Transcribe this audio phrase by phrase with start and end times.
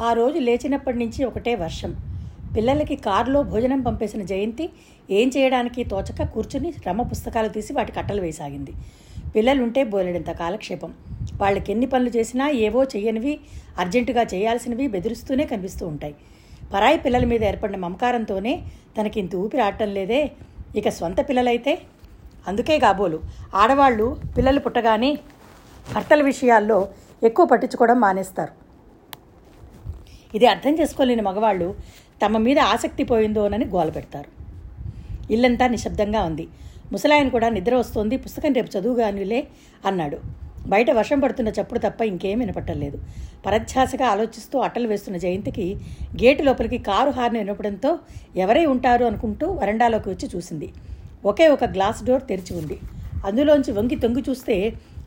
[0.00, 1.96] ఆ రోజు లేచినప్పటి నుంచి ఒకటే వర్షం.
[2.56, 4.70] పిల్లలకి కారులో భోజనం పంపేసిన జయంతి
[5.10, 8.72] ఏం చేయడానికి తోచక కూర్చుని రమ పుస్తకాలు తీసి వాటి కట్టలు వేసాగింది.
[9.36, 10.94] పిల్లలుంటే బోలెడంత కాలక్షేపం.
[11.40, 13.40] వాళ్ళకి ఎన్ని పనులు చేసినా ఏవో చెయ్యనివి
[13.78, 16.14] అర్జెంటుగా చేయాల్సినవి బెదిరిస్తూనే కనిపిస్తూ ఉంటాయి.
[16.74, 18.62] పరాయి పిల్లల మీద ఏర్పడిన మమకారంతోనే
[19.00, 20.30] తనకి ఇంత ఊపిరి ఆడటం లేదే.
[20.76, 21.78] ఇక సొంత పిల్లలైతే?
[22.48, 23.20] అందుకే కాబోలు.
[23.54, 25.18] ఆడవాళ్ళు పిల్లలు పుట్టగానే
[25.94, 26.88] భర్తల విషయాల్లో
[27.22, 28.61] ఎక్కువ పట్టించుకోవడం మానేస్తారు.
[30.34, 31.74] ఇది అర్థం చేసుకోలేని మగవాళ్ళు
[32.22, 34.30] తమ మీద ఆసక్తి పోయిందోనని గోల పెడతారు.
[35.30, 36.48] ఇల్లంతా నిశ్శబ్దంగా ఉంది.
[36.92, 38.16] ముసలాయన కూడా నిద్ర వస్తోంది.
[38.16, 39.40] పుస్తకం రేపు చదువుగానిలే
[39.86, 40.18] అన్నాడు.
[40.72, 42.98] బయట వర్షం పడుతున్న చప్పుడు తప్ప ఇంకేం వినపట్టలేదు
[43.46, 45.66] పరధ్యాసగా ఆలోచిస్తూ అట్టలు వేస్తున్న జయంతికి
[46.22, 47.98] గేటు లోపలికి కారు హార్న్ వినపడంతో
[48.36, 50.68] ఎవరై ఉంటారు అనుకుంటూ వరండాలోకి వచ్చి చూసింది.
[51.24, 52.78] ఒకే ఒక గ్లాస్ డోర్ తెరిచి ఉంది.
[53.26, 54.56] అందులోంచి వంగి తొంగి చూస్తే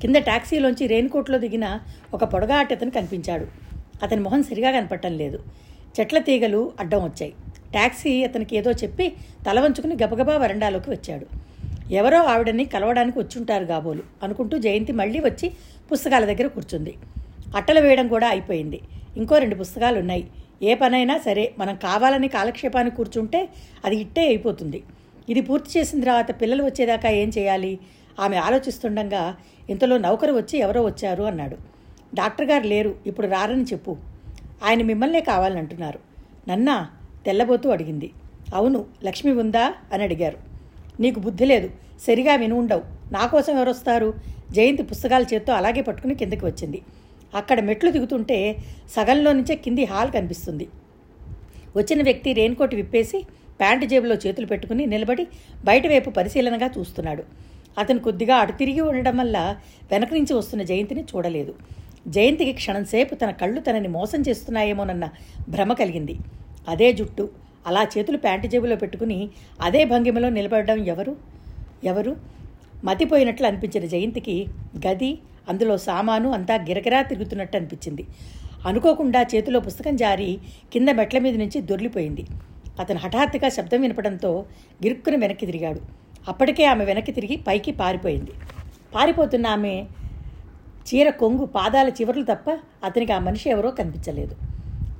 [0.01, 1.79] కింద టాక్సీలోంచి రెయిన్కోట్లో దిగిన
[2.13, 3.64] ఒక పొడగాటతను కనిపించాడు.
[4.03, 5.39] అతని మొహం సరిగా కనపడటం లేదు.
[5.99, 7.33] చెట్ల తీగలు అడ్డం వచ్చాయి.
[7.73, 9.09] టాక్సీ అతనికి ఏదో చెప్పి
[9.45, 11.25] తల వంచుకుని గబగబా వరండాలోకి వచ్చాడు.
[11.93, 15.51] ఎవరో ఆవిడని కలవడానికి వచ్చుంటారు కాబోలు అనుకుంటూ జయంతి మళ్ళీ వచ్చి
[15.91, 16.93] పుస్తకాల దగ్గర కూర్చుంది.
[17.55, 18.81] అట్టలు వేయడం కూడా అయిపోయింది.
[19.17, 20.27] ఇంకో రెండు పుస్తకాలు ఉన్నాయి
[20.63, 23.49] ఏ పనైనా సరే మనం కావాలని కాలక్షేపానికి కూర్చుంటే
[23.85, 24.83] అది ఇట్టే అయిపోతుంది.
[25.29, 27.79] ఇది పూర్తి చేసిన తర్వాత పిల్లలు వచ్చేదాకా ఏం చేయాలి?
[28.19, 29.35] ఆమె ఆలోచిస్తుండగా
[29.69, 31.74] ఇంతలో నౌకరు వచ్చి ఎవరో వచ్చారు అన్నాడు.
[32.15, 33.97] డాక్టర్ గారు లేరు ఇప్పుడు రారని చెప్పు.
[34.63, 35.99] ఆయన మిమ్మల్నే కావాలని అంటున్నారు.
[36.47, 36.89] నన్నా
[37.25, 38.11] తెల్లబోతూ అడిగింది.
[38.55, 39.73] అవును లక్ష్మి ఉందా?
[39.93, 40.37] అని అడిగారు.
[40.99, 41.69] నీకు బుద్ధి లేదు
[42.07, 42.81] సరిగా విని ఉండవు.
[43.11, 44.13] నా కోసం ఎవరొస్తారు?
[44.51, 46.81] జయంతి పుస్తకాల చేత్తో అలాగే పట్టుకుని కిందకి వచ్చింది.
[47.35, 48.57] అక్కడ మెట్లు దిగుతుంటే
[48.95, 50.67] సగంలో నుంచే కింది హాల్ కనిపిస్తుంది.
[51.75, 53.23] వచ్చిన వ్యక్తి రెయిన్కోట్ విప్పేసి
[53.59, 55.27] ప్యాంటు జేబులో చేతులు పెట్టుకుని నిలబడి
[55.65, 57.23] బయట వైపు పరిశీలనగా చూస్తున్నాడు.
[57.77, 59.55] అతను కొద్దిగా అటు తిరిగి ఉండడం వల్ల
[59.91, 61.55] వెనక నుంచి వస్తున్న జయంతిని చూడలేదు.
[62.07, 65.09] జయంతికి క్షణంసేపు తన కళ్ళు తనని మోసం చేస్తున్నాయేమోనన్న
[65.49, 66.15] భ్రమ కలిగింది.
[66.67, 67.29] అదే జుట్టు
[67.67, 69.29] అలా చేతులు ప్యాంటు జేబులో పెట్టుకుని
[69.61, 71.15] అదే భంగిమలో నిలబడడం ఎవరు?
[71.83, 72.15] ఎవరు?
[72.83, 74.45] మతిపోయినట్లు అనిపించిన జయంతికి
[74.87, 75.17] గది
[75.49, 78.05] అందులో సామాను అంతా గిరగిరా తిరుగుతున్నట్టు అనిపించింది.
[78.65, 80.39] అనుకోకుండా చేతిలో పుస్తకం జారి
[80.73, 82.25] కింద మెట్ల మీద నుంచి దొర్లిపోయింది
[82.79, 84.45] అతను హఠాత్తుగా శబ్దం వినపడంతో
[84.83, 85.81] గిరుక్కుని వెనక్కి తిరిగాడు.
[86.27, 88.31] అప్పటికే ఆమె వెనక్కి తిరిగి పైకి పారిపోయింది.
[88.95, 89.85] పారిపోతున్న ఆమె
[90.85, 94.35] చీర కొంగు పాదాల చివర్లు తప్ప అతనికి ఆ మనిషి ఎవరో కనిపించలేదు.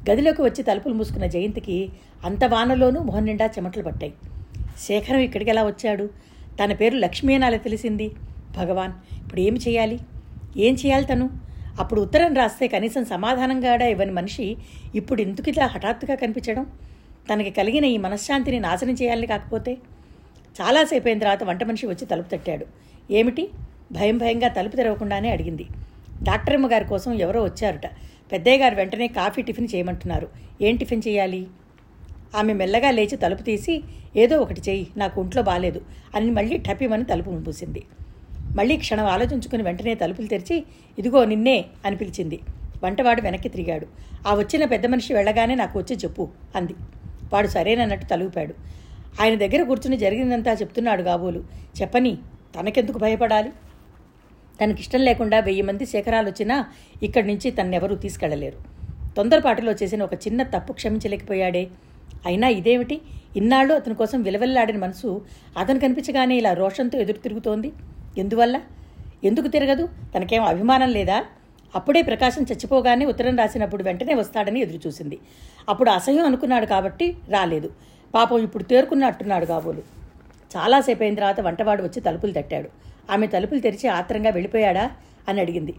[0.09, 1.89] గదిలోకి వచ్చి తలుపులు మూసుకున్న జయంతికి
[2.25, 4.13] అంత వానలోనూ మొహం నిండా చెమటలు పట్టాయి.
[4.81, 6.09] శేఖరం ఇక్కడికి ఎలా వచ్చాడు?
[6.63, 8.11] తన పేరు లక్ష్మీ అనాలి తెలిసింది.
[8.57, 9.99] భగవాన్ ఇప్పుడు ఏమి చేయాలి?
[10.57, 11.29] ఏం చేయాలి తను?
[11.79, 14.57] అప్పుడు ఉత్తరం రాస్తే కనీసం సమాధానంగా ఇవ్వని మనిషి
[14.95, 16.65] ఇప్పుడు ఎందుకు ఇలా హఠాత్తుగా కనిపించడం?
[17.33, 19.77] తనకి కలిగిన ఈ మనశ్శాంతిని నాశనం చేయాలని కాకపోతే?
[20.61, 22.65] చాలాసేపు అయిన తర్వాత వంట మనిషి వచ్చి తలుపు తట్టాడు.
[23.11, 23.49] ఏమిటి?
[23.91, 25.65] భయం భయంగా తలుపు తెరవకుండానే అడిగింది.
[26.23, 27.85] డాక్టరమ్మ గారి కోసం ఎవరో వచ్చారట.
[28.31, 30.27] పెద్దయ్య గారు వెంటనే కాఫీ టిఫిన్ చేయమంటున్నారు.
[30.61, 31.47] ఏం టిఫిన్ చేయాలి?
[32.35, 33.83] ఆమె మెల్లగా లేచి తలుపు తీసి
[34.15, 35.81] ఏదో ఒకటి చేయి నాకు ఒంట్లో బాలేదు.
[36.15, 37.83] అని మళ్ళీ టపిమని తలుపు పూసింది
[38.57, 40.65] మళ్ళీ క్షణం ఆలోచించుకుని వెంటనే తలుపులు తెరిచి
[40.99, 42.39] ఇదిగో నిన్నే అని పిలిచింది.
[42.83, 43.87] వంటవాడు వెనక్కి తిరిగాడు.
[44.27, 46.73] ఆ వచ్చిన పెద్ద మనిషి వెళ్ళగానే నాకు వచ్చి చెప్పు అంది.
[47.33, 48.53] వాడు సరేనన్నట్టు తలుపాడు.
[49.21, 51.43] ఆయన దగ్గర కూర్చుని జరిగిందంతా చెప్తున్నాడు కాబోలు
[51.81, 52.17] చెప్పని
[52.59, 53.49] తనకెందుకు భయపడాలి?
[54.61, 56.65] తనకిష్టం లేకుండా వెయ్యి మంది శేఖరాలు వచ్చినా
[57.03, 58.59] ఇక్కడి నుంచి తన్నెవరూ తీసుకెళ్ళలేరు.
[59.17, 61.67] తొందరపాటులో చేసిన ఒక చిన్న తప్పు క్షమించలేకపోయాడే.
[62.25, 63.01] అయినా ఇదేమిటి?
[63.37, 65.21] ఇన్నాళ్ళు అతని కోసం విలవెల్లాడిన మనసు
[65.57, 67.71] అతను కనిపించగానే ఇలా రోషంతో ఎదురు తిరుగుతోంది.
[68.17, 68.61] ఎందువల్ల?
[69.23, 69.89] ఎందుకు తిరగదు?
[70.15, 71.25] తనకేం అభిమానం లేదా?
[71.75, 75.19] అప్పుడే ప్రకాశం చచ్చిపోగానే ఉత్తరం రాసినప్పుడు వెంటనే వస్తాడని ఎదురుచూసింది.
[75.69, 77.69] అప్పుడు అసహ్యం అనుకున్నాడు కాబట్టి రాలేదు.
[78.15, 79.83] పాపం ఇప్పుడు తేరుకున్నట్టున్నాడు కాబోలు
[80.57, 82.94] చాలాసేపు అయిన తర్వాత వంటవాడు వచ్చి తలుపులు తట్టాడు.
[83.09, 84.91] ఆమె తలుపులు తెరిచి ఆత్రంగా వెళ్ళిపోయాడా?
[85.27, 85.73] అని అడిగింది.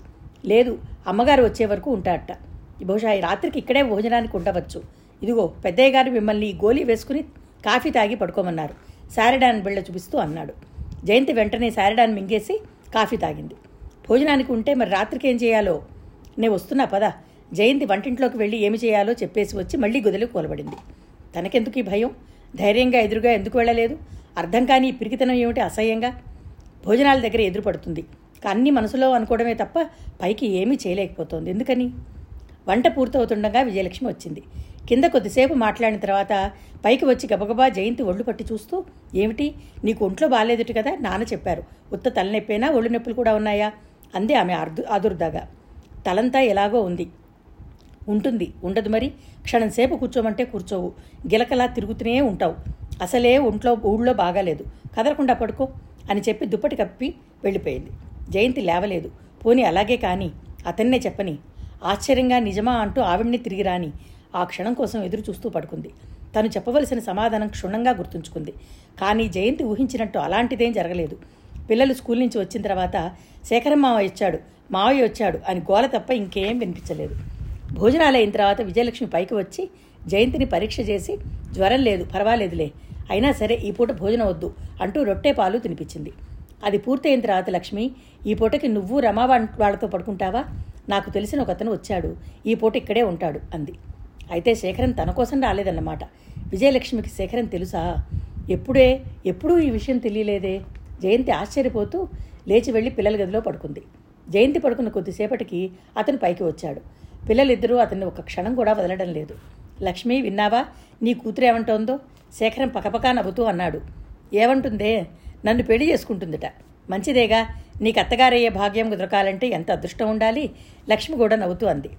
[0.44, 2.36] లేదు అమ్మగారు వచ్చే వరకు ఉంటాడట.
[2.84, 4.82] బహుశా ఈ రాత్రికి ఇక్కడే భోజనానికి ఉండవచ్చు.
[5.22, 7.22] ఇదిగో పెద్దయ్య గారు మిమ్మల్ని గోలీ వేసుకుని
[7.66, 8.74] కాఫీ తాగి పడుకోమన్నారు.
[9.14, 10.54] శారడాన్ బిళ్ళ చూపిస్తూ అన్నాడు.
[11.06, 12.62] జయంతి వెంటనే శారడాన్ మింగేసి
[12.94, 13.54] కాఫీ తాగింది.
[14.08, 15.82] భోజనానికి ఉంటే మరి రాత్రికి ఏం చేయాలో?
[16.38, 17.10] నేను వస్తున్నా పద.
[17.52, 20.76] జయంతి వంటింట్లోకి వెళ్ళి ఏమి చేయాలో చెప్పేసి వచ్చి మళ్ళీ గదిలో కూలబడింది.
[21.36, 22.10] తనకెందుకు ఈ భయం?
[22.56, 23.98] ధైర్యంగా ఎదురుగా ఎందుకు వెళ్ళలేదు?
[24.38, 26.22] అర్థం కాని పిరికితనం ఏమిటి అసహ్యంగా?
[26.86, 28.02] భోజనాల దగ్గర ఎదురుపడుతుంది.
[28.44, 29.82] కానీ మనసులో అనుకోవడమే తప్ప
[30.22, 31.50] పైకి ఏమీ చేయలేకపోతోంది.
[31.50, 31.90] ఎందుకని?
[32.68, 34.42] వంట పూర్తవుతుండగా విజయలక్ష్మి వచ్చింది.
[34.88, 36.52] కింద కొద్దిసేపు మాట్లాడిన తర్వాత
[36.84, 38.84] పైకి వచ్చి గబగబా జయంతి ఒళ్ళు పట్టి చూస్తూ
[39.14, 39.54] ఏమిటి?
[39.84, 40.96] నీకు ఒంట్లో బాగాలేదుట కదా?
[41.00, 41.62] నాన్న చెప్పారు.
[41.92, 42.70] ఉత్త తలనొప్పేనా?
[42.70, 43.72] ఒళ్ళు నొప్పులు కూడా ఉన్నాయా?
[44.14, 45.48] అంది ఆమె అర్దు ఆదుర్దాగా.
[46.06, 47.06] తలంతా ఎలాగో ఉంది.
[48.08, 48.52] ఉంటుంది.
[48.64, 49.12] ఉండదు మరి.
[49.42, 50.92] క్షణం సేపు కూర్చోమంటే కూర్చోవు.
[51.26, 52.54] గిలకలా తిరుగుతూనే ఉంటావు.
[53.02, 54.64] అసలే ఒంట్లో ఊళ్ళో బాగాలేదు.
[54.98, 55.68] కదలకుండా పడుకో.
[56.10, 57.14] అని చెప్పి దుప్పటి కప్పి
[57.44, 57.90] వెళ్ళిపోయింది.
[58.30, 59.10] జయంతి లేవలేదు.
[59.42, 60.28] పోని అలాగే కానీ
[60.66, 61.38] అతన్నే చెప్పని
[61.84, 63.90] ఆశ్చర్యంగా నిజమా అంటూ ఆవిడ్ని తిరిగి రాని
[64.34, 65.90] ఆ క్షణం కోసం ఎదురు చూస్తూ పడుకుంది.
[66.34, 68.52] తను చెప్పవలసిన సమాధానం క్షుణ్ణంగా గుర్తుంచుకుంది.
[69.00, 71.16] కానీ జయంతి ఊహించినట్టు అలాంటిదేం జరగలేదు.
[71.70, 72.96] పిల్లలు స్కూల్ నుంచి వచ్చిన తర్వాత
[73.48, 74.38] శేఖరం మావయ్య వచ్చాడు
[74.72, 77.14] మావయ్య వచ్చాడు అని గోల తప్ప ఇంకేం వినిపించలేదు.
[77.72, 79.62] భోజనాలు అయిన తర్వాత విజయలక్ష్మి పైకి వచ్చి
[80.08, 81.12] జయంతిని పరీక్ష చేసి
[81.52, 82.68] జ్వరం లేదు పర్వాలేదులే
[83.10, 86.12] అయినా సరే ఈ పూట భోజనం వద్దు అంటూ రొట్టె పాలు తినిపించింది.
[86.64, 87.90] అది పూర్తయిన తర్వాత లక్ష్మి
[88.26, 89.26] ఈ పూటకి నువ్వు రమా
[89.58, 90.44] వాళ్ళతో పడుకుంటావా?
[90.88, 92.16] నాకు తెలిసిన ఒక అతను వచ్చాడు.
[92.46, 93.74] ఈ పూట ఇక్కడే ఉంటాడు అంది.
[94.30, 96.04] అయితే శేఖరన్ తన కోసం రాలేదన్నమాట.
[96.48, 98.06] విజయలక్ష్మికి శేఖరన్ తెలుసా?
[98.50, 100.60] ఎప్పుడే ఎప్పుడూ ఈ విషయం తెలియలేదే?
[101.02, 102.08] జయంతి ఆశ్చర్యపోతూ
[102.48, 103.82] లేచి వెళ్ళి పిల్లల గదిలో పడుకుంది.
[104.30, 106.80] జయంతి పడుకున్న కొద్దిసేపటికి అతను పైకి వచ్చాడు.
[107.28, 109.34] పిల్లలిద్దరూ అతన్ని ఒక క్షణం కూడా వదలడం లేదు.
[109.82, 110.64] లక్ష్మి విన్నావా?
[111.02, 111.98] నీ కూతురు ఏమంటోందో?
[112.38, 113.80] శేఖరం పకపకా నవ్వుతూ అన్నాడు.
[114.34, 115.06] ఏమంటుందే
[115.44, 116.46] నన్ను పెళ్ళి చేసుకుంటుందిట.
[116.90, 117.46] మంచిదేగా
[117.80, 120.50] నీకు అత్తగారయ్యే భాగ్యం దొరకాలంటే ఎంత అదృష్టం ఉండాలి?
[120.90, 121.90] లక్ష్మి కూడా నవ్వుతూ అంది.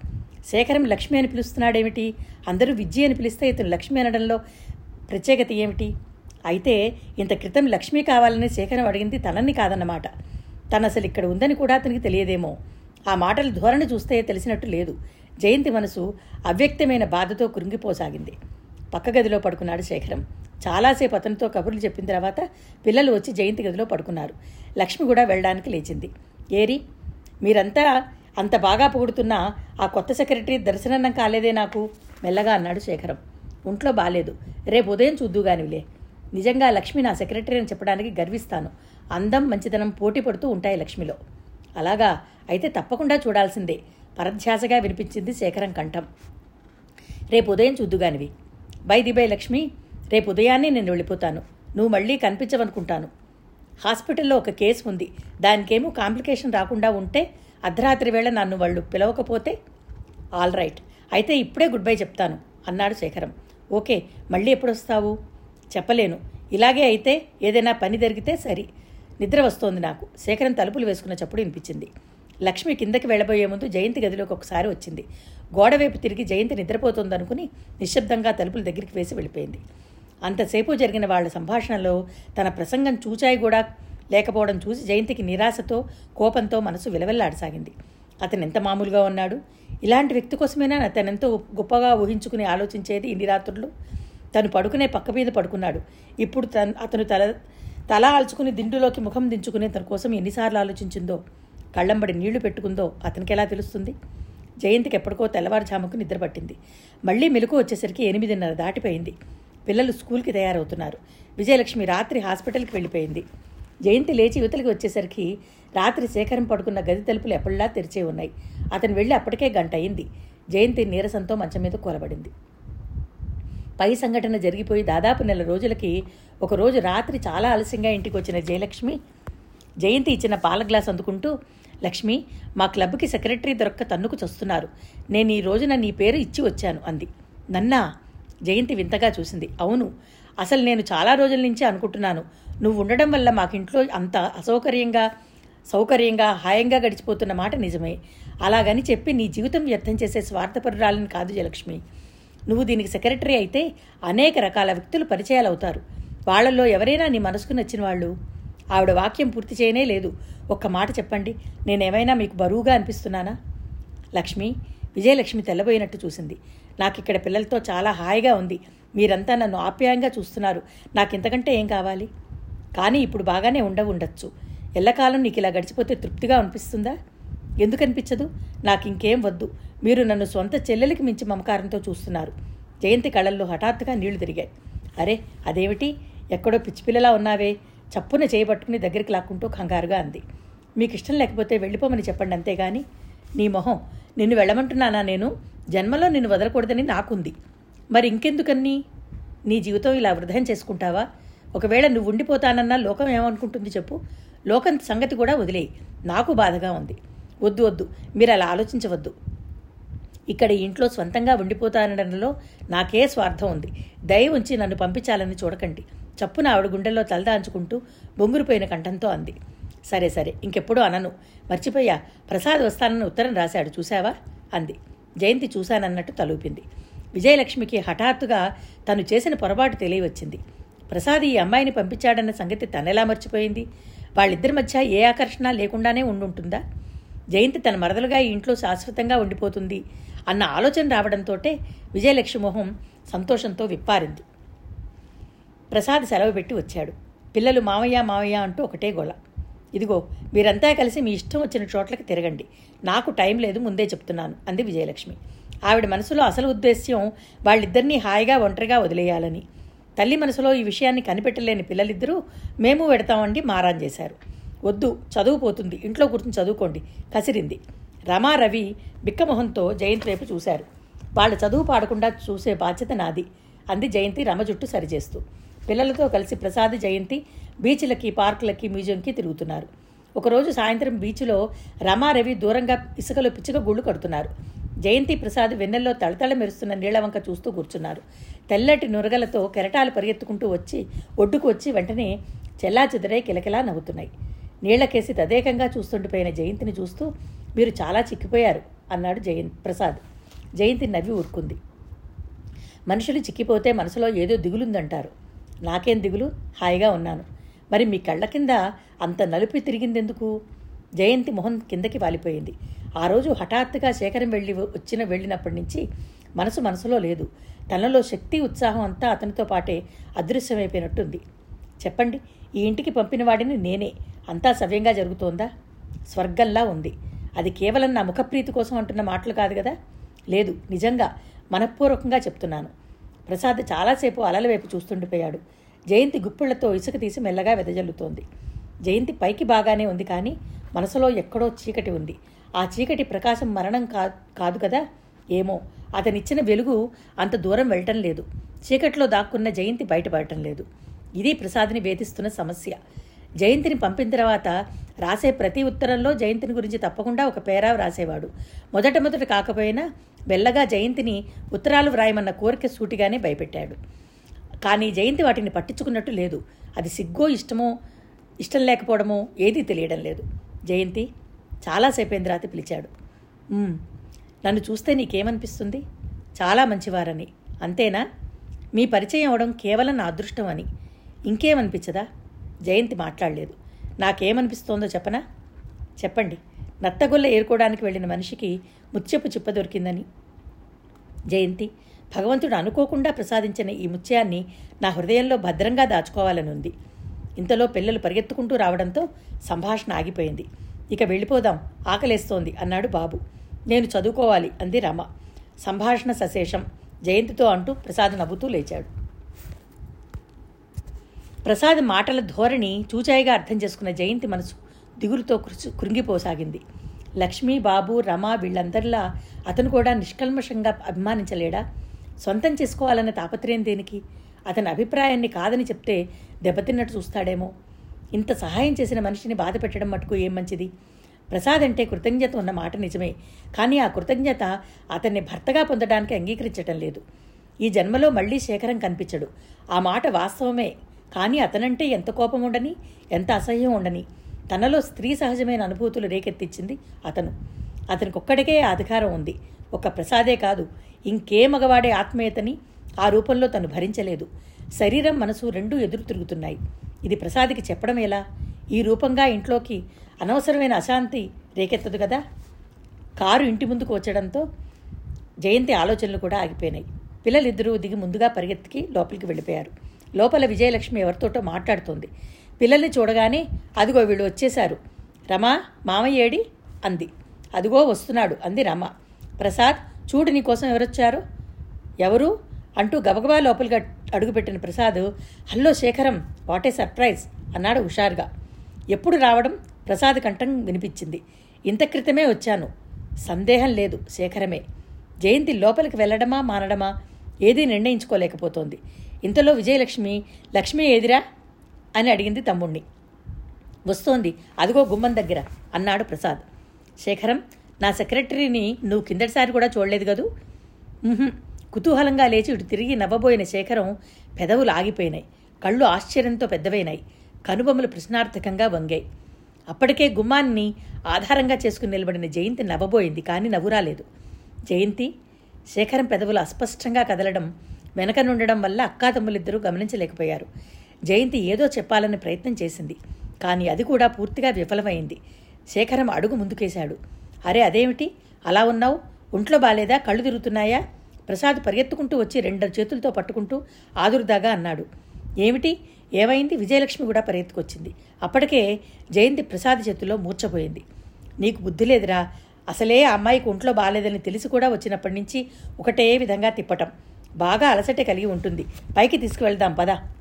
[0.50, 2.14] శేఖరం లక్ష్మి అని పిలుస్తున్నాడేమిటి?
[2.48, 4.36] అందరూ విజ్జి అని పిలిస్తే ఇతను లక్ష్మి అనడంలో
[5.10, 5.94] ప్రత్యేకత ఏమిటి?
[6.46, 10.06] అయితే ఇంత క్రితం లక్ష్మి కావాలని శేఖరం అడిగింది తనని కాదన్నమాట.
[10.72, 12.56] తను అసలు ఇక్కడ ఉందని కూడా అతనికి తెలియదేమో.
[13.08, 14.98] ఆ మాటల ధోరణి చూస్తే తెలిసినట్టు లేదు.
[15.40, 16.14] జయంతి మనసు
[16.46, 18.32] అవ్యక్తమైన బాధతో కృంగిపోసాగింది.
[18.94, 20.26] పక్క గదిలో పడుకున్నాడు శేఖరం.
[20.68, 22.50] చాలాసేపు అతనితో కబుర్లు చెప్పిన తర్వాత
[22.86, 24.34] పిల్లలు వచ్చి జయంతి గదిలో పడుకున్నారు.
[24.78, 26.10] లక్ష్మి కూడా వెళ్ళడానికి లేచింది.
[26.52, 26.80] ఏరి
[27.42, 28.04] మీరంతా
[28.38, 31.90] అంత బాగా పొగుడుతున్నా ఆ కొత్త సెక్రటరీ దర్శనం కాలేదే నాకు?
[32.24, 33.16] మెల్లగా అన్నాడు శేఖరం.
[33.66, 34.36] ఒంట్లో బాలేదు.
[34.66, 35.84] రేపు ఉదయం చూద్దుగానివిలే
[36.34, 38.70] నిజంగా లక్ష్మి నా సెక్రటరీ అని చెప్పడానికి గర్విస్తాను.
[39.12, 41.14] అందం మంచితనం పోటీ పడుతూ ఉంటాయి లక్ష్మిలో.
[41.76, 42.20] అలాగా?
[42.48, 43.80] అయితే తప్పకుండా చూడాల్సిందే.
[44.18, 46.06] పరధ్యాసగా వినిపించింది శేఖరం కంఠం.
[47.30, 48.30] రేపు ఉదయం చూద్దుగానివి.
[48.86, 49.70] By the by Lakshmi.
[50.12, 51.42] రేపు ఉదయాన్నే నేను వెళ్ళిపోతాను.
[51.76, 53.08] నువ్వు మళ్ళీ కనిపించవనుకుంటాను.
[53.84, 55.08] హాస్పిటల్లో ఒక కేసు ఉంది.
[55.40, 57.30] దానికేమో కాంప్లికేషన్ రాకుండా ఉంటే
[57.64, 59.58] అర్ధరాత్రి వేళ నన్ను వాళ్ళు పిలవకపోతే
[60.34, 60.80] ఆల్ రైట్.
[61.12, 62.38] అయితే ఇప్పుడే గుడ్ బై చెప్తాను
[62.68, 63.32] అన్నాడు శేఖరం.
[63.72, 65.18] ఓకే మళ్ళీ ఎప్పుడు వస్తావు
[65.76, 66.18] చెప్పలేను.
[66.52, 68.64] ఇలాగే అయితే ఏదైనా పని జరిగితే సరి.
[69.20, 70.06] నిద్ర వస్తోంది నాకు.
[70.24, 71.88] శేఖరం తలుపులు వేసుకున్న చప్పుడు వినిపించింది.
[72.42, 75.04] లక్ష్మి కిందకి వెళ్ళబోయే ముందు జయంతి గదిలోకి ఒకసారి వచ్చింది.
[75.54, 77.44] గోడవైపు తిరిగి జయంతి నిద్రపోతుందనుకుని
[77.80, 79.58] నిశ్శబ్దంగా తలుపుల దగ్గరికి వేసి వెళ్ళిపోయింది.
[80.24, 82.06] అంతసేపు జరిగిన వాళ్ళ సంభాషణలో
[82.38, 83.60] తన ప్రసంగం చూచాయి కూడా.
[84.12, 87.72] లేకపోవడం చూసి జయంతికి నిరాశతో కోపంతో మనసు విలవెల్లాడసాగింది.
[88.22, 89.36] అతను ఎంత మామూలుగా ఉన్నాడు?
[89.82, 91.28] ఇలాంటి వ్యక్తి కోసమేనా అతనెంతో
[91.58, 93.68] గొప్పగా ఊహించుకుని ఆలోచించేది ఇన్ని రాత్రులు?
[94.34, 95.80] తను పడుకునే పక్క మీద పడుకున్నాడు.
[96.18, 97.34] ఇప్పుడు తను అతను తల
[97.90, 101.24] తల ఆల్చుకుని దిండులోకి ముఖం దించుకుని తన కోసం ఎన్నిసార్లు ఆలోచించిందో
[101.76, 103.94] కళ్ళంబడి నీళ్ళు పెట్టుకుందో అతనికి ఎలా తెలుస్తుంది?
[104.62, 106.54] జయంతికి ఎప్పటికో తెల్లవారుజాముకు నిద్రపట్టింది.
[107.04, 109.12] మళ్ళీ మెలకు వచ్చేసరికి ఎనిమిదిన్నర దాటిపోయింది.
[109.68, 110.98] పిల్లలు స్కూల్కి తయారవుతున్నారు.
[111.38, 113.22] విజయలక్ష్మి రాత్రి హాస్పిటల్కి వెళ్ళిపోయింది.
[113.82, 115.26] జయంతి లేచి యువతలకి వచ్చేసరికి
[115.76, 118.30] రాత్రి శేఖరం పడుకున్న గది తలుపులు ఎప్పటిలా తెరిచే ఉన్నాయి.
[118.74, 120.04] అతను వెళ్ళి అప్పటికే గంట అయింది.
[120.50, 122.30] జయంతి నీరసంతో మంచం మీద కూలబడింది.
[123.80, 125.92] పై సంఘటన జరిగిపోయి దాదాపు నెల రోజులకి
[126.42, 128.94] ఒకరోజు రాత్రి చాలా ఆలస్యంగా ఇంటికి వచ్చిన జయలక్ష్మి
[129.78, 131.30] జయంతి ఇచ్చిన పాల గ్లాస్ అందుకుంటూ
[131.84, 132.16] లక్ష్మి
[132.56, 134.68] మా క్లబ్కి సెక్రటరీ దొరక్క తన్నుకు చస్తున్నారు.
[135.10, 137.08] నేను ఈ రోజున నీ పేరు ఇచ్చి వచ్చాను అంది.
[137.50, 137.80] నన్నా
[138.42, 139.48] జయంతి వింతగా చూసింది.
[139.60, 139.86] అవును
[140.38, 142.22] అసలు నేను చాలా రోజుల నుంచి అనుకుంటున్నాను.
[142.62, 145.04] నువ్వు ఉండడం వల్ల మాకింట్లో అంత అసౌకర్యంగా
[145.72, 147.94] సౌకర్యంగా హాయంగా గడిచిపోతున్న మాట నిజమే.
[148.42, 151.76] అలాగని చెప్పి నీ జీవితం వ్యర్థం చేసే స్వార్థపరురాలని కాదు జయలక్ష్మి.
[152.48, 153.62] నువ్వు దీనికి సెక్రటరీ అయితే
[154.04, 155.80] అనేక రకాల వ్యక్తులు పరిచయాలు అవుతారు
[156.28, 158.08] వాళ్ళలో ఎవరైనా నీ మనసుకు నచ్చిన వాళ్ళు
[158.72, 160.12] ఆవిడ వాక్యం పూర్తి చేయనే లేదు.
[160.50, 161.34] ఒక్క మాట చెప్పండి.
[161.66, 163.36] నేనేమైనా మీకు బరువుగా అనిపిస్తున్నానా?
[164.14, 164.54] లక్ష్మి
[164.96, 166.36] విజయలక్ష్మి తెల్లబోయినట్టు చూసింది.
[166.80, 168.60] నాకు ఇక్కడ పిల్లలతో చాలా హాయిగా ఉంది.
[168.96, 170.62] మీరంతా నన్ను ఆప్యాయంగా చూస్తున్నారు.
[170.96, 172.08] నాకు ఇంతకంటే ఏం కావాలి?
[172.76, 174.30] కానీ ఇప్పుడు బాగానే ఉండ ఉండొచ్చు.
[174.76, 176.96] ఎల్లకాలం నీకు ఇలా గడిచిపోతే తృప్తిగా అనిపిస్తుందా?
[177.62, 178.30] ఎందుకు అనిపించదు
[178.64, 179.52] నాకు ఇంకేం వద్దు.
[179.84, 182.32] మీరు నన్ను సొంత చెల్లెలకి మించి మమకారంతో చూస్తున్నారు.
[182.82, 184.48] జయంతి కళల్లో హఠాత్తుగా నీళ్ళు తిరిగాయి.
[184.98, 185.96] అరే అదేమిటి?
[186.32, 187.56] ఎక్కడో పిచ్చిపిల్లలా ఉన్నావే.
[187.98, 190.22] చప్పున చేయబట్టుకుని దగ్గరికి లాక్కుంటూ కంగారుగా అంది.
[190.76, 192.84] మీకు ఇష్టం లేకపోతే వెళ్ళిపోమని చెప్పండి అంతేగాని
[193.36, 193.80] నీ మొహం
[194.18, 195.36] నిన్ను వెళ్ళమంటున్నానా నేను?
[195.68, 197.34] జన్మలో నిన్ను వదలకూడదని నాకుంది.
[197.90, 198.84] మరి ఇంకెందుకన్నీ?
[199.46, 201.06] నీ జీవితం ఇలా వృధం చేసుకుంటావా?
[201.56, 204.00] ఒకవేళ నువ్వు ఉండిపోతానన్నా లోకం ఏమనుకుంటుంది చెప్పు.
[204.46, 205.68] లోకం సంగతి కూడా వదిలేయి.
[206.04, 206.96] నాకు బాధగా ఉంది.
[207.42, 207.90] వద్దు వద్దు.
[208.16, 209.14] మీరు అలా ఆలోచించవద్దు.
[210.28, 212.36] ఇక్కడ ఇంట్లో స్వంతంగా ఉండిపోతానడంలో
[212.70, 213.66] నాకే స్వార్థం ఉంది.
[214.04, 215.84] దయ ఉంచి నన్ను పంపించాలని చూడకండి.
[216.24, 217.80] చప్పున ఆవిడ గుండెల్లో తలదాంచుకుంటూ
[218.18, 219.34] బొంగురుపోయిన కంఠంతో అంది.
[219.84, 221.12] సరే సరే ఇంకెప్పుడూ అనను.
[221.50, 222.00] మర్చిపోయా.
[222.30, 223.70] ప్రసాద్ వస్తానని ఉత్తరం రాశాడు.
[223.78, 224.14] చూశావా?
[224.54, 224.74] అంది.
[225.18, 226.62] జయంతి చూశానన్నట్టు తలూపింది.
[227.14, 228.56] విజయలక్ష్మికి హఠాత్తుగా
[228.88, 230.38] తను చేసిన పొరపాటు తెలియవచ్చింది.
[230.90, 233.66] ప్రసాద్ ఈ అమ్మాయిని పంపించాడన్న సంగతి తనెలా మర్చిపోయింది?
[234.16, 236.62] వాళ్ళిద్దరి మధ్య ఏ ఆకర్షణ లేకుండానే ఉండుంటుందా?
[237.28, 239.84] జయంతి తన మరదలుగా ఈ ఇంట్లో శాశ్వతంగా ఉండిపోతుంది
[240.28, 241.58] అన్న ఆలోచన రావడంతోటే
[241.92, 242.78] విజయలక్ష్మి మొహం
[243.12, 244.20] సంతోషంతో విప్పారింది.
[245.72, 246.92] ప్రసాద్ సెలవు పెట్టి వచ్చాడు.
[247.36, 249.12] పిల్లలు మావయ్య మావయ్య అంటూ ఒకటే గోళ
[249.74, 252.44] ఇదిగో మీరంతా కలిసి మీ ఇష్టం వచ్చిన చోట్లకి తిరగండి.
[252.84, 255.16] నాకు టైం లేదు ముందే చెప్తున్నాను అంది విజయలక్ష్మి.
[255.64, 257.12] ఆవిడ మనసులో అసలు ఉద్దేశ్యం
[257.46, 259.42] వాళ్ళిద్దరినీ హాయిగా ఒంటరిగా వదిలేయాలని.
[259.98, 262.22] తల్లి మనసులో ఈ విషయాన్ని కనిపెట్టలేని పిల్లలిద్దరూ
[262.60, 264.14] మేము పెడతామండి మారాన్ చేశారు.
[264.66, 266.82] వద్దు చదువుపోతుంది ఇంట్లో కూర్చుని చదువుకోండి
[267.16, 267.60] కసిరింది.
[268.08, 270.64] రమారవి బిక్కమొహంతో జయంతి వైపు చూశారు.
[271.14, 273.24] వాళ్ళ చదువు పాడకుండా చూసే బాధ్యత నాది
[273.70, 275.22] అంది జయంతి రమ జుట్టు సరిచేస్తూ.
[275.68, 277.26] పిల్లలతో కలిసి ప్రసాద్ జయంతి
[277.60, 279.68] బీచ్లకి పార్కులకి మ్యూజియంకి తిరుగుతున్నారు.
[280.16, 281.50] ఒకరోజు సాయంత్రం బీచ్లో
[281.82, 284.30] రమారవి దూరంగా ఇసుకలో పిచ్చుక గుళ్ళు కడుతున్నారు.
[284.80, 288.02] జయంతి ప్రసాద్ వెన్నెల్లో తళతళ మెరుస్తున్న నీళ్ళవంక చూస్తూ కూర్చున్నారు.
[288.50, 290.86] తెల్లటి నురగలతో కెరటాలు పరిగెత్తుకుంటూ వచ్చి
[291.18, 292.18] ఒడ్డుకు వచ్చి వెంటనే
[292.64, 294.10] చెల్లాచెదరై కిలకిలా నవ్వుతున్నాయి.
[294.62, 297.12] నీళ్ళకేసి తదేకంగా చూస్తుండిపోయిన జయంతిని చూస్తూ
[297.56, 299.98] మీరు చాలా చిక్కిపోయారు అన్నాడు జయంత్ ప్రసాద్.
[300.56, 301.56] జయంతి నవ్వి ఊరుకుంది.
[302.88, 305.27] మనుషులు చిక్కిపోతే మనసులో ఏదో దిగులుందంటారు.
[305.62, 306.30] నాకేం దిగులు?
[306.62, 307.24] హాయిగా ఉన్నాను.
[307.72, 308.50] మరి మీ కళ్ళ కింద
[309.02, 310.40] అంత నలుపు తిరిగిందెందుకు?
[310.94, 312.54] జయంతి మొహం కిందకి వాలిపోయింది.
[312.98, 315.88] ఆ రోజు హఠాత్తుగా శేఖరం వెళ్ళి వచ్చిన వెళ్ళినప్పటి నుంచి
[316.36, 317.28] మనసు మనసులో లేదు.
[317.74, 319.82] తనలో శక్తి ఉత్సాహం అంతా అతనితో పాటే
[320.16, 321.20] అదృశ్యమైపోయినట్టుంది.
[321.86, 322.20] చెప్పండి
[322.54, 323.92] ఈ ఇంటికి పంపిన వాడిని నేనే.
[324.28, 325.50] అంతా సవ్యంగా జరుగుతోందా?
[326.08, 326.92] స్వర్గంలా ఉంది.
[327.36, 329.76] అది కేవలం నా ముఖప్రీతి కోసం అంటున్న మాటలు కాదు కదా?
[330.28, 331.16] లేదు నిజంగా
[331.52, 332.68] మనఃపూర్వకంగా చెప్తున్నాను.
[333.28, 335.38] ప్రసాద్ చాలాసేపు అలల వైపు చూస్తుండిపోయాడు.
[335.88, 338.22] జయంతి గుప్పిళ్ళతో ఇసుక తీసి మెల్లగా వెదజల్లుతోంది.
[338.82, 340.36] జయంతి పైకి బాగానే ఉంది కానీ
[340.74, 342.16] మనసులో ఎక్కడో చీకటి ఉంది.
[342.56, 344.86] ఆ చీకటి ప్రకాశం మరణం కా కాదు కదా?
[345.30, 345.60] ఏమో.
[345.96, 348.24] అతనిచ్చిన వెలుగు అంత దూరం వెళ్ళటం లేదు.
[348.66, 350.66] చీకట్లో దాక్కున్న జయంతి బయటపడటం లేదు.
[351.14, 352.72] ఇది ప్రసాద్ని వేధిస్తున్న సమస్య.
[353.36, 354.66] జయంతిని పంపిన తర్వాత
[355.00, 358.30] రాసే ప్రతి ఉత్తరంలో జయంతిని గురించి తప్పకుండా ఒక పేరా వ్రాసేవాడు
[358.74, 359.92] మొదట మొదట కాకపోయినా
[360.28, 363.74] మెల్లగా జయంతిని ఉత్తరాలు వ్రాయమన్న కోరిక సూటిగానే భయపెట్టాడు.
[364.58, 366.44] కానీ జయంతి వాటిని పట్టించుకున్నట్టు లేదు.
[366.76, 367.78] అది సిగ్గో ఇష్టమో
[368.40, 370.22] ఇష్టం లేకపోవడమో ఏదీ తెలియడం లేదు.
[370.64, 371.08] జయంతి
[371.68, 372.88] చాలాసేపేంది రాత్రి పిలిచాడు.
[374.46, 375.82] నన్ను చూస్తే నీకేమనిపిస్తుంది?
[376.42, 377.26] చాలా మంచివారని.
[377.62, 378.06] అంతేనా?
[378.74, 380.64] మీ పరిచయం అవడం కేవలం నా అదృష్టం అని.
[381.26, 382.06] ఇంకేమనిపించదా?
[382.62, 383.67] జయంతి మాట్లాడలేదు.
[383.98, 385.22] నాకేమనిపిస్తోందో చెప్పనా?
[386.04, 386.38] చెప్పండి.
[386.82, 388.60] నత్తగొల్ల ఏరుకోవడానికి వెళ్ళిన మనిషికి
[388.94, 390.04] ముత్యపు చిప్ప దొరికిందని.
[391.26, 391.70] జయంతి
[392.16, 394.44] భగవంతుడు అనుకోకుండా ప్రసాదించిన ఈ ముత్యాన్ని
[394.82, 396.72] నా హృదయంలో భద్రంగా దాచుకోవాలని ఉంది
[397.38, 399.08] ఇంతలో పిల్లలు పరిగెత్తుకుంటూ రావడంతో
[399.44, 400.44] సంభాషణ ఆగిపోయింది.
[400.92, 403.20] ఇక వెళ్ళిపోదాం ఆకలేస్తోంది అన్నాడు బాబు.
[403.66, 405.04] నేను చదువుకోవాలి అంది రమ.
[405.58, 406.66] సంభాషణ సశేషం.
[407.04, 408.97] జయంతితో అంటూ ప్రసాద్ నవ్వుతూ లేచాడు.
[411.44, 414.54] ప్రసాద్ మాటల ధోరణి చూచాయిగా అర్థం చేసుకున్న జయంతి మనసు
[414.98, 415.36] దిగులుతో
[415.80, 416.60] కృంగిపోసాగింది.
[417.16, 419.02] లక్ష్మీ బాబు రమ వీళ్ళందరిలా
[419.48, 421.62] అతను కూడా నిష్కల్మషంగా అభిమానించలేడా?
[422.24, 424.02] సొంతం చేసుకోవాలన్న తాపత్రయం దేనికి?
[424.46, 425.96] అతని అభిప్రాయాన్ని కాదని చెప్తే
[426.42, 427.48] దెబ్బతిన్నట్టు చూస్తాడేమో.
[428.14, 430.68] ఇంత సహాయం చేసిన మనిషిని బాధ పెట్టడం మటుకు ఏం మంచిది?
[431.30, 433.14] ప్రసాద్ అంటే కృతజ్ఞత ఉన్న మాట నిజమే
[433.56, 434.44] కానీ ఆ కృతజ్ఞత
[434.90, 437.00] అతన్ని భర్తగా పొందడానికి అంగీకరించటం లేదు.
[437.60, 439.26] ఈ జన్మలో మళ్ళీ శేఖరం కనిపించడు.
[439.70, 440.68] ఆ మాట వాస్తవమే
[441.14, 442.76] కానీ అతనంటే ఎంత కోపం ఉండని
[443.12, 444.04] ఎంత అసహ్యం ఉండని.
[444.54, 447.32] తనలో స్త్రీ సహజమైన అనుభూతులు రేకెత్తించింది అతను.
[447.90, 449.34] అతనికి ఒక్కడికే అధికారం ఉంది.
[449.72, 450.68] ఒక ప్రసాదే కాదు.
[451.06, 452.58] ఇంకే మగవాడే ఆత్మీయతని
[453.00, 454.26] ఆ రూపంలో తను భరించలేదు.
[454.74, 456.58] శరీరం మనసు రెండూ ఎదురు తిరుగుతున్నాయి.
[457.04, 458.24] ఇది ప్రసాద్కి చెప్పడం ఎలా?
[458.72, 459.82] ఈ రూపంగా ఇంట్లోకి
[460.22, 462.20] అనవసరమైన అశాంతి రేకెత్తదు కదా?
[463.20, 464.48] కారు ఇంటి ముందుకు వచ్చడంతో
[465.38, 466.84] జయంతి ఆలోచనలు కూడా ఆగిపోయినాయి.
[467.26, 469.87] పిల్లలిద్దరూ దిగి ముందుగా పరిగెత్తికి లోపలికి వెళ్ళిపోయారు.
[470.14, 472.08] లోపల విజయలక్ష్మి ఎవరితోటో మాట్లాడుతోంది.
[472.60, 473.46] పిల్లల్ని చూడగానే
[473.76, 474.76] అదిగో వీళ్ళు వచ్చేశారు.
[475.30, 476.46] రమా మామయ్య ఏడి?
[476.84, 477.08] అంది.
[477.54, 478.84] అదిగో వస్తున్నాడు అంది రమ.
[479.40, 479.76] ప్రసాద్
[480.16, 481.22] చూడు నీకోసం ఎవరొచ్చారు?
[482.00, 482.38] ఎవరు?
[482.78, 485.10] అంటూ గబగబా లోపలిగా అడుగుపెట్టిన Prasad
[485.48, 487.20] hello Shekharam what a surprise
[487.56, 488.32] అన్నాడు హుషారుగా.
[488.90, 489.58] ఎప్పుడు రావడం?
[489.86, 491.22] ప్రసాద్ కంఠం వినిపించింది.
[491.66, 492.68] ఇంత క్రితమే వచ్చాను.
[493.16, 494.60] సందేహం లేదు శేఖరమే.
[495.18, 497.02] జయంతి లోపలికి వెళ్ళడమా మానడమా
[497.40, 498.78] ఏదీ నిర్ణయించుకోలేకపోతోంది.
[499.24, 500.22] ఇంతలో విజయలక్ష్మి
[500.56, 501.22] లక్ష్మి ఏదిరా?
[501.96, 502.80] అని అడిగింది తమ్ముణ్ణి.
[503.86, 504.34] వస్తోంది.
[504.58, 505.44] అదిగో గుమ్మం దగ్గర
[505.74, 506.38] అన్నాడు ప్రసాద్.
[507.00, 507.42] శేఖరం
[507.82, 510.30] నా సెక్రటరీని నువ్వు కిందటిసారి కూడా చూడలేదు కదూ?
[511.72, 513.96] కుతూహలంగా లేచి ఇటు తిరిగి నవ్వబోయిన శేఖరం
[514.40, 515.24] పెదవులు ఆగిపోయినాయి.
[515.64, 517.00] కళ్ళు ఆశ్చర్యంతో పెద్దవైనాయి.
[517.46, 519.06] కనుబొమ్మలు ప్రశ్నార్థకంగా వంగాయి.
[519.68, 520.74] అప్పటికే గుమ్మాన్ని
[521.06, 524.04] ఆధారంగా చేసుకుని నిలబడిన జయంతి నవ్వబోయింది కానీ నవ్వు రాలేదు
[524.70, 525.14] జయంతి?
[525.74, 527.54] శేఖరం పెదవులు అస్పష్టంగా కదలడం
[527.98, 530.46] వెనక నుండడం వల్ల అక్కాతమ్ములిద్దరూ గమనించలేకపోయారు.
[531.04, 532.96] జయంతి ఏదో చెప్పాలని ప్రయత్నం చేసింది.
[533.42, 535.16] కానీ అది కూడా పూర్తిగా విఫలమైంది.
[535.68, 536.96] శేఖరం అడుగు ముందుకేశాడు.
[537.46, 538.06] అరే అదేమిటి?
[538.46, 539.00] అలా ఉన్నావు?
[539.34, 539.96] ఒంట్లో బాలేదా?
[539.98, 540.80] కళ్ళు తిరుగుతున్నాయా?
[541.28, 543.56] ప్రసాద్ పరిగెత్తుకుంటూ వచ్చి రెండు చేతులతో పట్టుకుంటూ
[543.96, 544.84] ఆదురుదాగా అన్నాడు.
[545.38, 545.72] ఏమిటి?
[546.14, 546.54] ఏమైంది?
[546.56, 547.90] విజయలక్ష్మి కూడా పరిగెత్తుకొచ్చింది.
[548.22, 548.80] అప్పటికే
[549.12, 550.82] జయంతి ప్రసాద్ చేతుల్లో మూర్చపోయింది
[551.40, 552.20] నీకు బుద్ధి లేదురా.
[552.68, 555.38] అసలే ఆ అమ్మాయికి ఒంట్లో బాగాలేదని తెలిసి కూడా వచ్చినప్పటి నుంచి
[555.80, 556.90] ఒకటే విధంగా తిప్పటం.
[557.38, 558.64] బాగా అలసట కలిగి ఉంటుంది.
[558.96, 560.14] పైకి తీసుకువెళ్దాం పదా.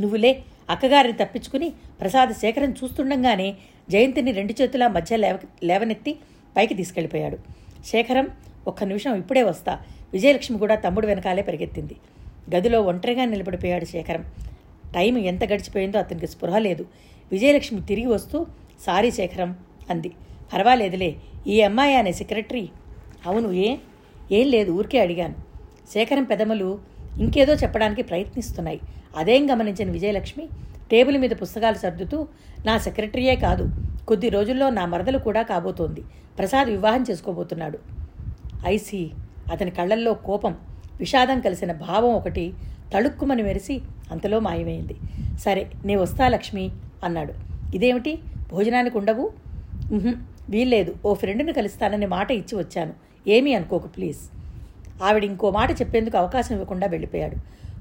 [0.00, 3.54] నువ్వులే అక్కగారిని తప్పించుకుని ప్రసాద శేఖరం చూస్తుండగానే
[3.90, 6.16] జయంతిని రెండు చేతుల మధ్య లేవ లేవనెత్తి
[6.56, 7.38] పైకి తీసుకెళ్ళిపోయాడు.
[7.86, 8.28] శేఖరం
[8.66, 9.78] ఒక్క నిమిషం ఇప్పుడే వస్తా.
[10.12, 11.96] విజయలక్ష్మి కూడా తమ్ముడు వెనకాలే పరిగెత్తింది.
[12.56, 14.24] గదిలో ఒంటరిగా నిలబడిపోయాడు శేఖరం.
[14.94, 16.86] టైం ఎంత గడిచిపోయిందో అతనికి స్పృహ లేదు.
[17.32, 18.46] విజయలక్ష్మి తిరిగి వస్తూ
[18.86, 19.56] సారీ శేఖరం
[19.90, 20.12] అంది.
[20.52, 21.14] పర్వాలేదులే
[21.46, 22.68] ఈ అమ్మాయి అనే సెక్రటరీ.
[23.26, 23.76] అవును ఏ?
[24.32, 25.47] ఏం లేదు ఊరికే అడిగాను.
[25.92, 26.78] శేఖరం పెదములు
[27.20, 28.80] ఇంకేదో చెప్పడానికి ప్రయత్నిస్తున్నాయి.
[29.16, 30.48] అదేం గమనించిన విజయలక్ష్మి
[30.90, 32.28] టేబుల్ మీద పుస్తకాలు సర్దుతూ
[32.66, 33.64] నా సెక్రటరీయే కాదు
[34.08, 36.02] కొద్ది రోజుల్లో నా మరదలు కూడా కాబోతోంది.
[36.38, 37.78] ప్రసాద్ వివాహం చేసుకోబోతున్నాడు.
[38.66, 39.10] ఐసీ
[39.52, 40.54] అతని కళ్ళల్లో కోపం
[40.98, 42.54] విషాదం కలిసిన భావం ఒకటి
[42.94, 43.80] తళుక్కుమని మెరిసి
[44.10, 44.96] అంతలో మాయమైంది.
[45.44, 46.70] సరే నే వస్తా లక్ష్మి
[47.04, 47.34] అన్నాడు.
[47.74, 48.18] ఇదేమిటి?
[48.52, 49.30] భోజనానికి ఉండవు?
[50.50, 50.94] వీల్లేదు.
[51.04, 52.94] ఓ ఫ్రెండ్ని కలుస్తానని మాట ఇచ్చి వచ్చాను.
[53.28, 54.22] ఏమీ అనుకోకు ప్లీజ్.
[55.02, 57.36] ఆవిడ ఇంకో మాట చెప్పేందుకు అవకాశం ఇవ్వకుండా వెళ్ళిపోయాడు.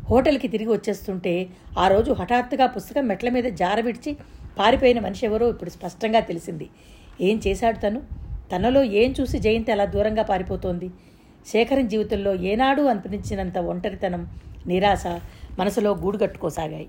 [0.10, 4.18] హోటల్కి తిరిగి వచ్చేస్తుంటే ఆ రోజు హఠాత్తుగా పుస్తకం మెట్ల మీద జారవిడిచి
[4.60, 6.70] పారిపోయిన మనిషి ఎవరో ఇప్పుడు స్పష్టంగా తెలిసింది.
[7.22, 8.02] ఏం చేశాడు తను?
[8.52, 10.90] తనలో ఏం చూసి జయంతి అలా దూరంగా పారిపోతోంది?
[11.48, 14.28] శేఖరం జీవితంలో ఏనాడు అనిపించినంత ఒంటరితనం
[14.68, 15.04] నిరాశ
[15.60, 16.88] మనసులో గూడు కట్టుకోసాగాయి